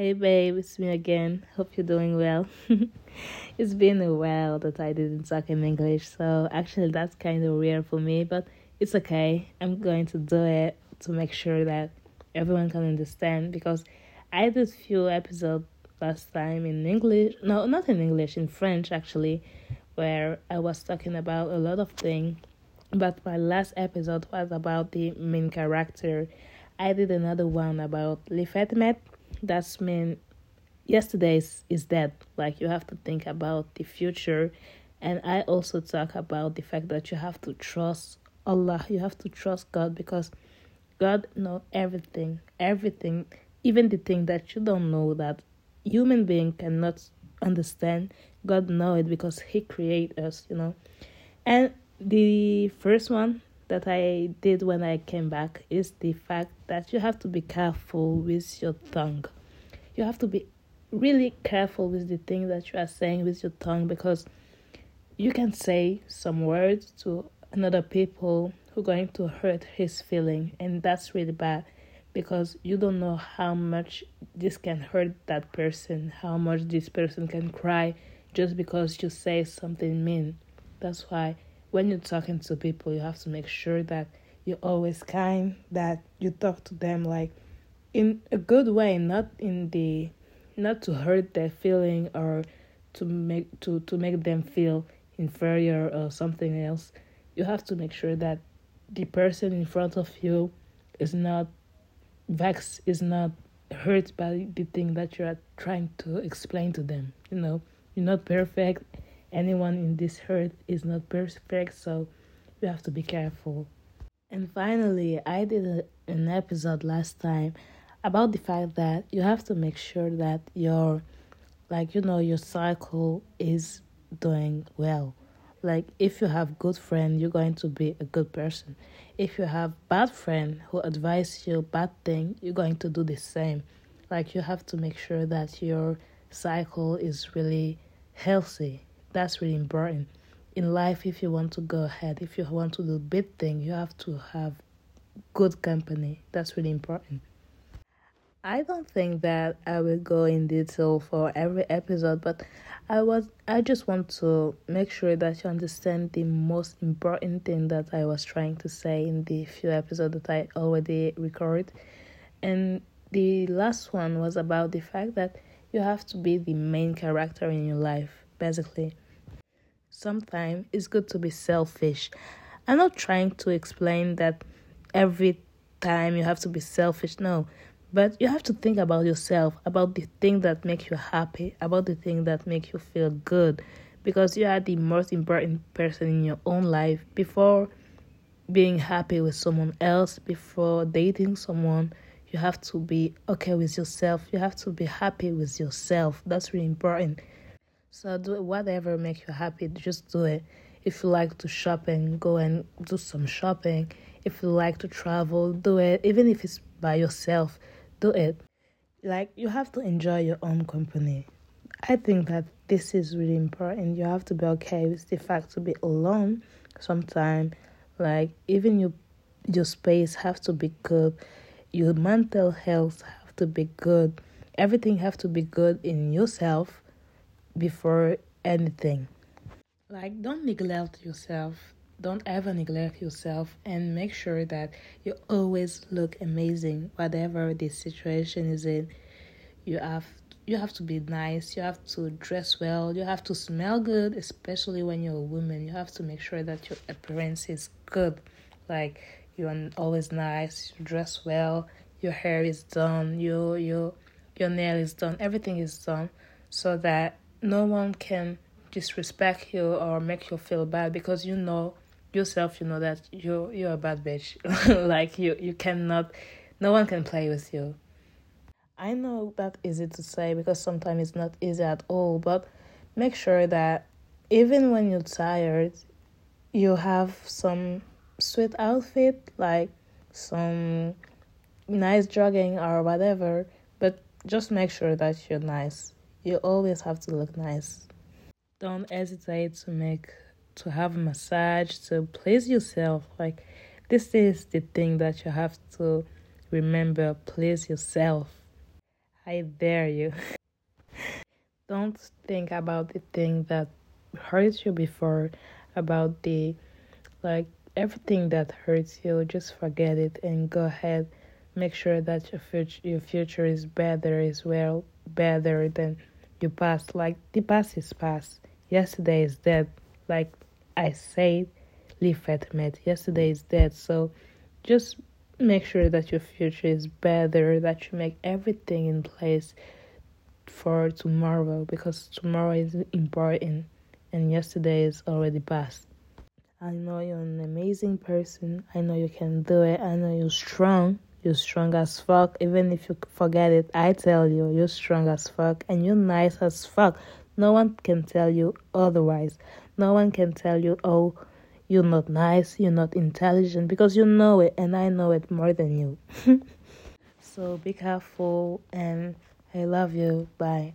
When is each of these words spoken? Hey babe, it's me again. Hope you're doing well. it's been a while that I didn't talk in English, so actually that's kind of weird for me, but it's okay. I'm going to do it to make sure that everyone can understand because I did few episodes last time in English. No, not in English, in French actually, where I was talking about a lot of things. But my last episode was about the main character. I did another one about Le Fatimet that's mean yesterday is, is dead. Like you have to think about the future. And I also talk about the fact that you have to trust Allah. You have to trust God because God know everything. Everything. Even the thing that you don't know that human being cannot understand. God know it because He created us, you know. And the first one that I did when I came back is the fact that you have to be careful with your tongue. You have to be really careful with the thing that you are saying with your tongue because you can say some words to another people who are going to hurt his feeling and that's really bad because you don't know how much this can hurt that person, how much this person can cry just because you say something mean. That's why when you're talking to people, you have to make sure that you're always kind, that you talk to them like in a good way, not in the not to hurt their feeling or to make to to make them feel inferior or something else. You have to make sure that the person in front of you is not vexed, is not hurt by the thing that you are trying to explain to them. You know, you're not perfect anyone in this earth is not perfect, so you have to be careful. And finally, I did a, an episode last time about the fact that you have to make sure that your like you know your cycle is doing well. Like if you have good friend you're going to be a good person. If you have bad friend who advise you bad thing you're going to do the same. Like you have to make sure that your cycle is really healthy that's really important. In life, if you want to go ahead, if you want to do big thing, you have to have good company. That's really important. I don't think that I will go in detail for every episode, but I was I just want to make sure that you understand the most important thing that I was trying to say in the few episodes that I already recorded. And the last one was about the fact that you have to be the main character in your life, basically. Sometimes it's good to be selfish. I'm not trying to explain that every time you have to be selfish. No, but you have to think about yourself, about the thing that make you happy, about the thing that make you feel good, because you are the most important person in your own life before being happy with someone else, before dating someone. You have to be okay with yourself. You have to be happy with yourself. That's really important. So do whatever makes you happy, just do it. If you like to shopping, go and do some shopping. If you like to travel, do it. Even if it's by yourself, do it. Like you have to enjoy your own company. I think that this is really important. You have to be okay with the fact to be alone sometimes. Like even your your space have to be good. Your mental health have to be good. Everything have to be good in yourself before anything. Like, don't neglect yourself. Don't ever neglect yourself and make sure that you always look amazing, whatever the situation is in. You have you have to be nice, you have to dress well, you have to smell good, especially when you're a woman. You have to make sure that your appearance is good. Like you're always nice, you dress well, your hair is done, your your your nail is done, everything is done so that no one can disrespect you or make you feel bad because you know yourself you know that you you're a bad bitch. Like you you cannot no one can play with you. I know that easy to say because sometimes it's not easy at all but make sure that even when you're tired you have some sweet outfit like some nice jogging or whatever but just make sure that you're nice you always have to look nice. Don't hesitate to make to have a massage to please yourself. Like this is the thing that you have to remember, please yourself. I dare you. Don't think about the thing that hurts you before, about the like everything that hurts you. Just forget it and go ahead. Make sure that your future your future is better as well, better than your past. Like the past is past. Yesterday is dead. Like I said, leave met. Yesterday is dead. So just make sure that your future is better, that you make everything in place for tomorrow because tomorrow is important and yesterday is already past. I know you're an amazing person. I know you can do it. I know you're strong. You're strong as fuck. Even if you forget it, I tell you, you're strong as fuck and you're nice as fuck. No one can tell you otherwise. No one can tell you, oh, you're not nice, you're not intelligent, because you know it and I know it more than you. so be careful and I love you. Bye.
Hey 0.00 0.14
babe, 0.14 0.56
it's 0.56 0.78
me 0.78 0.88
again. 0.88 1.44
Hope 1.56 1.76
you're 1.76 1.84
doing 1.84 2.16
well. 2.16 2.46
it's 3.58 3.74
been 3.74 4.00
a 4.00 4.14
while 4.14 4.58
that 4.60 4.80
I 4.80 4.94
didn't 4.94 5.24
talk 5.24 5.50
in 5.50 5.62
English, 5.62 6.08
so 6.08 6.48
actually 6.50 6.90
that's 6.90 7.14
kind 7.16 7.44
of 7.44 7.56
weird 7.56 7.84
for 7.84 8.00
me, 8.00 8.24
but 8.24 8.46
it's 8.80 8.94
okay. 8.94 9.52
I'm 9.60 9.78
going 9.78 10.06
to 10.06 10.16
do 10.16 10.42
it 10.42 10.78
to 11.00 11.12
make 11.12 11.34
sure 11.34 11.66
that 11.66 11.90
everyone 12.34 12.70
can 12.70 12.88
understand 12.88 13.52
because 13.52 13.84
I 14.32 14.48
did 14.48 14.70
few 14.70 15.10
episodes 15.10 15.66
last 16.00 16.32
time 16.32 16.64
in 16.64 16.86
English. 16.86 17.34
No, 17.42 17.66
not 17.66 17.86
in 17.90 18.00
English, 18.00 18.38
in 18.38 18.48
French 18.48 18.92
actually, 18.92 19.42
where 19.96 20.38
I 20.50 20.60
was 20.60 20.82
talking 20.82 21.14
about 21.14 21.50
a 21.50 21.58
lot 21.58 21.78
of 21.78 21.90
things. 21.90 22.38
But 22.90 23.22
my 23.26 23.36
last 23.36 23.74
episode 23.76 24.26
was 24.32 24.50
about 24.50 24.92
the 24.92 25.10
main 25.10 25.50
character. 25.50 26.26
I 26.78 26.94
did 26.94 27.10
another 27.10 27.46
one 27.46 27.78
about 27.78 28.20
Le 28.30 28.46
Fatimet 28.46 28.96
that's 29.42 29.80
mean 29.80 30.18
yesterday 30.86 31.36
is, 31.36 31.64
is 31.68 31.84
dead. 31.84 32.12
Like 32.36 32.60
you 32.60 32.68
have 32.68 32.86
to 32.88 32.96
think 33.04 33.26
about 33.26 33.74
the 33.74 33.84
future. 33.84 34.52
And 35.00 35.20
I 35.24 35.42
also 35.42 35.80
talk 35.80 36.14
about 36.14 36.56
the 36.56 36.62
fact 36.62 36.88
that 36.88 37.10
you 37.10 37.16
have 37.16 37.40
to 37.42 37.54
trust 37.54 38.18
Allah. 38.46 38.84
You 38.88 38.98
have 38.98 39.16
to 39.18 39.28
trust 39.28 39.70
God 39.72 39.94
because 39.94 40.30
God 40.98 41.26
know 41.34 41.62
everything. 41.72 42.40
Everything. 42.58 43.26
Even 43.62 43.88
the 43.88 43.96
thing 43.96 44.26
that 44.26 44.54
you 44.54 44.62
don't 44.62 44.90
know 44.90 45.14
that 45.14 45.42
human 45.84 46.24
being 46.24 46.52
cannot 46.52 47.02
understand. 47.42 48.12
God 48.44 48.68
know 48.68 48.94
it 48.94 49.08
because 49.08 49.38
He 49.38 49.60
created 49.62 50.18
us, 50.18 50.46
you 50.50 50.56
know. 50.56 50.74
And 51.46 51.72
the 52.00 52.68
first 52.68 53.10
one 53.10 53.42
that 53.70 53.86
I 53.86 54.30
did 54.40 54.62
when 54.62 54.82
I 54.82 54.98
came 54.98 55.30
back 55.30 55.62
is 55.70 55.92
the 56.00 56.12
fact 56.12 56.50
that 56.66 56.92
you 56.92 56.98
have 56.98 57.18
to 57.20 57.28
be 57.28 57.40
careful 57.40 58.16
with 58.16 58.60
your 58.60 58.74
tongue. 58.90 59.24
You 59.94 60.02
have 60.04 60.18
to 60.18 60.26
be 60.26 60.46
really 60.90 61.34
careful 61.44 61.88
with 61.88 62.08
the 62.08 62.18
thing 62.18 62.48
that 62.48 62.72
you 62.72 62.80
are 62.80 62.88
saying 62.88 63.24
with 63.24 63.44
your 63.44 63.52
tongue 63.60 63.86
because 63.86 64.26
you 65.16 65.32
can 65.32 65.52
say 65.52 66.02
some 66.08 66.44
words 66.44 66.90
to 67.02 67.30
another 67.52 67.80
people 67.80 68.52
who 68.72 68.80
are 68.80 68.84
going 68.84 69.08
to 69.08 69.28
hurt 69.28 69.62
his 69.62 70.00
feeling 70.00 70.50
and 70.58 70.82
that's 70.82 71.14
really 71.14 71.32
bad 71.32 71.64
because 72.12 72.56
you 72.64 72.76
don't 72.76 72.98
know 72.98 73.16
how 73.16 73.54
much 73.54 74.02
this 74.34 74.56
can 74.56 74.80
hurt 74.80 75.14
that 75.26 75.52
person, 75.52 76.12
how 76.22 76.36
much 76.36 76.62
this 76.62 76.88
person 76.88 77.28
can 77.28 77.50
cry 77.50 77.94
just 78.34 78.56
because 78.56 79.00
you 79.00 79.10
say 79.10 79.44
something 79.44 80.04
mean. 80.04 80.38
That's 80.80 81.08
why 81.08 81.36
when 81.70 81.88
you're 81.88 81.98
talking 81.98 82.38
to 82.40 82.56
people, 82.56 82.92
you 82.92 83.00
have 83.00 83.18
to 83.20 83.28
make 83.28 83.46
sure 83.46 83.82
that 83.84 84.08
you're 84.44 84.58
always 84.62 85.02
kind, 85.02 85.56
that 85.70 86.02
you 86.18 86.30
talk 86.30 86.64
to 86.64 86.74
them 86.74 87.04
like 87.04 87.30
in 87.92 88.22
a 88.32 88.38
good 88.38 88.68
way, 88.68 88.98
not 88.98 89.28
in 89.38 89.70
the 89.70 90.10
not 90.56 90.82
to 90.82 90.92
hurt 90.92 91.34
their 91.34 91.50
feeling 91.50 92.08
or 92.14 92.42
to 92.94 93.04
make 93.04 93.60
to 93.60 93.80
to 93.80 93.96
make 93.96 94.22
them 94.22 94.42
feel 94.42 94.86
inferior 95.18 95.88
or 95.88 96.10
something 96.10 96.62
else. 96.62 96.92
You 97.36 97.44
have 97.44 97.64
to 97.64 97.76
make 97.76 97.92
sure 97.92 98.16
that 98.16 98.38
the 98.90 99.04
person 99.04 99.52
in 99.52 99.64
front 99.64 99.96
of 99.96 100.10
you 100.22 100.50
is 100.98 101.14
not 101.14 101.46
vexed, 102.28 102.80
is 102.86 103.00
not 103.00 103.30
hurt 103.70 104.16
by 104.16 104.48
the 104.54 104.64
thing 104.64 104.94
that 104.94 105.18
you 105.18 105.24
are 105.24 105.38
trying 105.56 105.90
to 105.98 106.16
explain 106.16 106.72
to 106.72 106.82
them. 106.82 107.12
You 107.30 107.38
know, 107.38 107.62
you're 107.94 108.04
not 108.04 108.24
perfect 108.24 108.82
anyone 109.32 109.74
in 109.74 109.96
this 109.96 110.20
earth 110.28 110.52
is 110.66 110.84
not 110.84 111.08
perfect, 111.08 111.74
so 111.74 112.08
you 112.60 112.68
have 112.68 112.82
to 112.82 112.90
be 112.90 113.02
careful. 113.02 113.66
And 114.30 114.50
finally, 114.52 115.20
I 115.26 115.44
did 115.44 115.66
a, 115.66 115.84
an 116.10 116.28
episode 116.28 116.84
last 116.84 117.20
time 117.20 117.54
about 118.04 118.32
the 118.32 118.38
fact 118.38 118.76
that 118.76 119.04
you 119.10 119.22
have 119.22 119.44
to 119.44 119.54
make 119.54 119.76
sure 119.76 120.10
that 120.10 120.40
your 120.54 121.02
like 121.68 121.94
you 121.94 122.00
know 122.00 122.18
your 122.18 122.38
cycle 122.38 123.22
is 123.38 123.82
doing 124.20 124.66
well. 124.76 125.14
Like 125.62 125.86
if 125.98 126.20
you 126.20 126.26
have 126.26 126.58
good 126.58 126.78
friend 126.78 127.20
you're 127.20 127.30
going 127.30 127.54
to 127.56 127.68
be 127.68 127.96
a 128.00 128.04
good 128.04 128.32
person. 128.32 128.76
If 129.18 129.38
you 129.38 129.44
have 129.44 129.72
bad 129.88 130.10
friend 130.10 130.60
who 130.68 130.80
advise 130.80 131.46
you 131.46 131.62
bad 131.62 131.90
thing 132.04 132.36
you're 132.40 132.54
going 132.54 132.76
to 132.76 132.88
do 132.88 133.04
the 133.04 133.16
same. 133.16 133.62
Like 134.10 134.34
you 134.34 134.40
have 134.40 134.64
to 134.66 134.76
make 134.76 134.96
sure 134.96 135.26
that 135.26 135.60
your 135.60 135.98
cycle 136.30 136.96
is 136.96 137.34
really 137.34 137.78
healthy 138.14 138.86
that's 139.12 139.40
really 139.40 139.54
important. 139.54 140.08
In 140.56 140.74
life, 140.74 141.06
if 141.06 141.22
you 141.22 141.30
want 141.30 141.52
to 141.52 141.60
go 141.60 141.84
ahead, 141.84 142.18
if 142.20 142.36
you 142.36 142.44
want 142.50 142.74
to 142.74 142.82
do 142.82 142.98
big 142.98 143.36
thing, 143.38 143.60
you 143.60 143.72
have 143.72 143.96
to 143.98 144.18
have 144.32 144.54
good 145.34 145.62
company. 145.62 146.22
That's 146.32 146.56
really 146.56 146.70
important. 146.70 147.22
I 148.42 148.62
don't 148.62 148.88
think 148.88 149.20
that 149.20 149.58
I 149.66 149.82
will 149.82 149.98
go 149.98 150.24
in 150.24 150.46
detail 150.46 150.98
for 150.98 151.30
every 151.34 151.68
episode, 151.68 152.22
but 152.22 152.42
I 152.88 153.02
was 153.02 153.28
I 153.46 153.60
just 153.60 153.86
want 153.86 154.08
to 154.20 154.56
make 154.66 154.90
sure 154.90 155.14
that 155.14 155.44
you 155.44 155.50
understand 155.50 156.12
the 156.12 156.24
most 156.24 156.76
important 156.82 157.44
thing 157.44 157.68
that 157.68 157.92
I 157.92 158.06
was 158.06 158.24
trying 158.24 158.56
to 158.56 158.68
say 158.68 159.06
in 159.06 159.24
the 159.24 159.44
few 159.44 159.70
episodes 159.70 160.14
that 160.14 160.30
I 160.30 160.48
already 160.58 161.12
recorded. 161.18 161.70
And 162.42 162.80
the 163.10 163.46
last 163.48 163.92
one 163.92 164.20
was 164.20 164.36
about 164.36 164.72
the 164.72 164.80
fact 164.80 165.16
that 165.16 165.36
you 165.72 165.80
have 165.80 166.06
to 166.06 166.16
be 166.16 166.38
the 166.38 166.54
main 166.54 166.94
character 166.94 167.50
in 167.50 167.66
your 167.66 167.76
life, 167.76 168.19
basically. 168.40 168.94
Sometimes 169.90 170.66
it's 170.72 170.88
good 170.88 171.06
to 171.10 171.18
be 171.20 171.30
selfish. 171.30 172.10
I'm 172.66 172.78
not 172.78 172.96
trying 172.96 173.30
to 173.32 173.50
explain 173.50 174.16
that 174.16 174.42
every 174.94 175.40
time 175.80 176.16
you 176.16 176.24
have 176.24 176.40
to 176.40 176.48
be 176.48 176.60
selfish. 176.60 177.20
No, 177.20 177.46
but 177.92 178.16
you 178.20 178.28
have 178.28 178.42
to 178.44 178.52
think 178.52 178.78
about 178.78 179.04
yourself, 179.06 179.54
about 179.64 179.94
the 179.94 180.06
thing 180.20 180.40
that 180.40 180.64
make 180.64 180.90
you 180.90 180.96
happy, 180.96 181.54
about 181.60 181.86
the 181.86 181.94
thing 181.94 182.24
that 182.24 182.46
make 182.46 182.72
you 182.72 182.78
feel 182.78 183.10
good, 183.10 183.62
because 184.02 184.36
you 184.36 184.46
are 184.46 184.60
the 184.60 184.76
most 184.76 185.12
important 185.12 185.60
person 185.74 186.08
in 186.08 186.24
your 186.24 186.38
own 186.46 186.64
life 186.64 187.04
before 187.14 187.68
being 188.50 188.78
happy 188.78 189.20
with 189.20 189.34
someone 189.34 189.74
else, 189.80 190.18
before 190.18 190.84
dating 190.84 191.36
someone. 191.36 191.92
You 192.28 192.38
have 192.38 192.60
to 192.62 192.78
be 192.78 193.14
okay 193.28 193.54
with 193.54 193.76
yourself. 193.76 194.22
You 194.32 194.38
have 194.38 194.54
to 194.56 194.70
be 194.70 194.84
happy 194.84 195.32
with 195.32 195.58
yourself. 195.58 196.22
That's 196.26 196.54
really 196.54 196.66
important. 196.66 197.20
So 197.92 198.16
do 198.18 198.40
whatever 198.40 198.96
makes 198.96 199.22
you 199.26 199.34
happy, 199.34 199.66
just 199.68 200.08
do 200.12 200.24
it. 200.24 200.44
If 200.84 201.02
you 201.02 201.08
like 201.08 201.36
to 201.38 201.48
shopping, 201.48 202.18
go 202.18 202.36
and 202.36 202.64
do 202.84 202.96
some 202.96 203.26
shopping. 203.26 203.90
If 204.24 204.42
you 204.42 204.48
like 204.48 204.78
to 204.78 204.88
travel, 204.88 205.52
do 205.52 205.78
it. 205.78 206.00
Even 206.04 206.28
if 206.28 206.44
it's 206.44 206.60
by 206.80 206.94
yourself, 206.94 207.58
do 207.98 208.10
it. 208.10 208.40
Like 209.02 209.32
you 209.34 209.48
have 209.48 209.72
to 209.72 209.80
enjoy 209.80 210.20
your 210.20 210.38
own 210.40 210.66
company. 210.66 211.26
I 211.88 211.96
think 211.96 212.28
that 212.28 212.44
this 212.68 212.94
is 212.94 213.16
really 213.16 213.34
important. 213.36 213.96
You 213.96 214.04
have 214.04 214.24
to 214.26 214.34
be 214.34 214.46
okay 214.46 214.86
with 214.86 215.08
the 215.08 215.16
fact 215.18 215.50
to 215.54 215.60
be 215.60 215.74
alone 215.82 216.44
sometimes. 216.78 217.54
Like 217.98 218.30
even 218.46 218.78
your 218.78 218.92
your 219.52 219.64
space 219.64 220.14
have 220.14 220.40
to 220.42 220.52
be 220.52 220.72
good. 220.84 221.16
Your 221.72 221.94
mental 221.94 222.52
health 222.52 223.02
have 223.02 223.34
to 223.36 223.46
be 223.48 223.64
good. 223.76 224.20
Everything 224.56 224.98
have 224.98 225.16
to 225.18 225.28
be 225.28 225.42
good 225.42 225.80
in 225.82 226.12
yourself 226.12 226.80
before 227.56 228.16
anything. 228.44 229.08
Like, 229.88 230.22
don't 230.22 230.44
neglect 230.44 231.04
yourself. 231.04 231.74
Don't 232.00 232.22
ever 232.24 232.54
neglect 232.54 233.02
yourself 233.02 233.56
and 233.64 233.94
make 233.94 234.14
sure 234.14 234.44
that 234.46 234.72
you 235.04 235.14
always 235.28 235.84
look 235.90 236.16
amazing, 236.20 236.90
whatever 236.96 237.52
the 237.52 237.68
situation 237.68 238.50
is 238.50 238.64
in. 238.64 238.88
You 239.64 239.78
have 239.78 240.06
you 240.46 240.56
have 240.56 240.72
to 240.74 240.82
be 240.82 240.98
nice, 241.00 241.56
you 241.56 241.62
have 241.62 241.84
to 241.86 242.10
dress 242.10 242.58
well, 242.58 242.96
you 242.96 243.04
have 243.04 243.22
to 243.24 243.34
smell 243.34 243.78
good, 243.78 244.16
especially 244.16 244.82
when 244.82 245.02
you're 245.02 245.14
a 245.14 245.20
woman. 245.20 245.66
You 245.66 245.72
have 245.72 245.92
to 245.92 246.02
make 246.02 246.20
sure 246.20 246.42
that 246.42 246.70
your 246.70 246.78
appearance 246.88 247.48
is 247.48 247.68
good. 247.86 248.20
Like 248.68 249.00
you're 249.36 249.70
always 249.76 250.10
nice, 250.10 250.72
you 250.78 250.84
dress 250.84 251.24
well, 251.26 251.68
your 252.00 252.12
hair 252.12 252.42
is 252.42 252.62
done, 252.62 253.20
your 253.20 253.58
your 253.58 253.92
your 254.36 254.48
nail 254.48 254.76
is 254.76 254.94
done, 254.94 255.16
everything 255.20 255.58
is 255.58 255.78
done 255.78 256.08
so 256.48 256.76
that 256.78 257.19
no 257.42 257.64
one 257.64 257.94
can 257.94 258.38
disrespect 258.70 259.52
you 259.52 259.74
or 259.74 260.00
make 260.00 260.30
you 260.30 260.36
feel 260.36 260.66
bad 260.66 260.92
because 260.92 261.24
you 261.24 261.36
know 261.36 261.74
yourself 262.12 262.60
you 262.60 262.66
know 262.66 262.80
that 262.80 263.00
you 263.12 263.50
you're 263.52 263.72
a 263.72 263.76
bad 263.76 264.04
bitch. 264.04 264.36
Like 264.88 265.18
you 265.18 265.36
you 265.40 265.54
cannot 265.54 266.12
no 266.60 266.72
one 266.72 266.86
can 266.86 267.04
play 267.04 267.28
with 267.28 267.52
you. 267.54 267.74
I 268.78 268.94
know 268.94 269.34
that 269.36 269.58
easy 269.62 269.86
to 269.86 270.02
say 270.02 270.34
because 270.34 270.60
sometimes 270.60 271.02
it's 271.02 271.16
not 271.16 271.34
easy 271.40 271.62
at 271.62 271.82
all 271.88 272.18
but 272.18 272.48
make 272.96 273.14
sure 273.14 273.46
that 273.46 273.86
even 274.30 274.70
when 274.70 274.90
you're 274.90 275.02
tired 275.02 275.72
you 276.52 276.76
have 276.76 277.16
some 277.26 277.82
sweet 278.18 278.54
outfit 278.58 279.30
like 279.36 279.68
some 280.12 280.94
nice 281.68 282.06
jogging 282.06 282.58
or 282.58 282.82
whatever 282.82 283.46
but 283.78 284.02
just 284.26 284.50
make 284.50 284.70
sure 284.70 284.96
that 284.96 285.16
you're 285.28 285.38
nice 285.38 285.92
you 286.22 286.36
always 286.36 286.80
have 286.82 287.00
to 287.00 287.16
look 287.16 287.36
nice. 287.36 287.86
Don't 288.58 288.90
hesitate 288.90 289.54
to 289.64 289.70
make 289.70 290.12
to 290.56 290.70
have 290.70 290.94
a 290.94 290.98
massage 290.98 291.78
to 291.88 292.02
please 292.12 292.48
yourself. 292.48 293.04
Like 293.18 293.42
this 293.88 294.14
is 294.14 294.44
the 294.46 294.60
thing 294.60 294.98
that 294.98 295.24
you 295.24 295.30
have 295.30 295.58
to 295.78 296.04
remember, 296.50 297.14
please 297.24 297.68
yourself. 297.68 298.28
I 299.26 299.42
dare 299.42 299.88
you. 299.88 300.12
Don't 301.68 301.98
think 302.26 302.50
about 302.50 302.92
the 302.92 303.00
thing 303.12 303.44
that 303.44 303.68
hurts 304.18 304.66
you 304.66 304.72
before, 304.72 305.30
about 305.76 306.22
the 306.22 306.54
like 307.22 307.46
everything 307.76 308.28
that 308.30 308.52
hurts 308.66 309.00
you. 309.04 309.24
Just 309.24 309.54
forget 309.58 309.96
it 309.96 310.18
and 310.22 310.50
go 310.50 310.64
ahead. 310.64 311.06
Make 311.54 311.74
sure 311.74 312.00
that 312.02 312.30
your 312.32 312.40
future 312.50 312.80
your 312.82 313.00
future 313.00 313.46
is 313.46 313.64
better 313.64 314.20
as 314.20 314.44
well, 314.44 314.84
better 315.06 315.68
than 315.68 315.96
your 316.42 316.50
past. 316.50 316.94
Like 316.94 317.16
the 317.32 317.40
past 317.40 317.76
is 317.76 317.92
past. 317.92 318.40
Yesterday 318.68 319.22
is 319.24 319.36
dead. 319.36 319.68
Like 320.08 320.32
I 320.76 320.92
said, 320.92 321.48
leave 322.00 322.26
met. 322.52 322.78
Yesterday 322.84 323.30
is 323.30 323.42
dead. 323.42 323.74
So 323.74 324.10
just 324.64 324.96
make 325.38 325.64
sure 325.64 325.88
that 325.88 326.10
your 326.10 326.20
future 326.20 326.68
is 326.68 326.86
better, 326.86 327.60
that 327.60 327.90
you 327.90 327.98
make 327.98 328.18
everything 328.22 328.86
in 328.86 329.02
place 329.02 329.54
for 330.46 330.90
tomorrow 330.90 331.64
because 331.64 332.08
tomorrow 332.08 332.52
is 332.52 332.76
important 332.92 333.64
and 334.12 334.30
yesterday 334.30 334.84
is 334.84 335.02
already 335.06 335.40
past. 335.40 335.86
I 336.60 336.72
know 336.72 336.98
you're 336.98 337.18
an 337.18 337.40
amazing 337.40 337.98
person. 337.98 338.64
I 338.74 338.82
know 338.82 338.94
you 338.94 339.08
can 339.08 339.42
do 339.42 339.62
it. 339.62 339.80
I 339.80 339.96
know 339.96 340.14
you're 340.14 340.28
strong. 340.28 340.98
You're 341.22 341.34
strong 341.34 341.74
as 341.74 342.00
fuck. 342.00 342.36
Even 342.40 342.72
if 342.72 342.88
you 342.88 342.96
forget 343.08 343.52
it, 343.52 343.70
I 343.74 343.92
tell 343.92 344.28
you, 344.28 344.50
you're 344.50 344.68
strong 344.68 345.08
as 345.08 345.28
fuck 345.28 345.64
and 345.68 345.84
you're 345.84 345.94
nice 345.94 346.38
as 346.38 346.64
fuck. 346.64 346.98
No 347.36 347.52
one 347.52 347.76
can 347.82 348.02
tell 348.02 348.30
you 348.30 348.54
otherwise. 348.74 349.38
No 349.76 349.92
one 349.92 350.10
can 350.10 350.32
tell 350.32 350.58
you, 350.58 350.78
oh, 350.84 351.14
you're 351.68 351.82
not 351.82 352.08
nice, 352.08 352.58
you're 352.58 352.72
not 352.72 352.94
intelligent, 352.94 353.68
because 353.68 353.96
you 353.96 354.04
know 354.04 354.40
it 354.40 354.54
and 354.58 354.76
I 354.76 354.88
know 354.88 355.12
it 355.12 355.30
more 355.30 355.52
than 355.52 355.78
you. 355.78 355.98
so 357.20 357.58
be 357.58 357.72
careful 357.72 358.60
and 358.72 359.14
I 359.54 359.64
love 359.64 359.94
you. 359.94 360.26
Bye. 360.38 360.74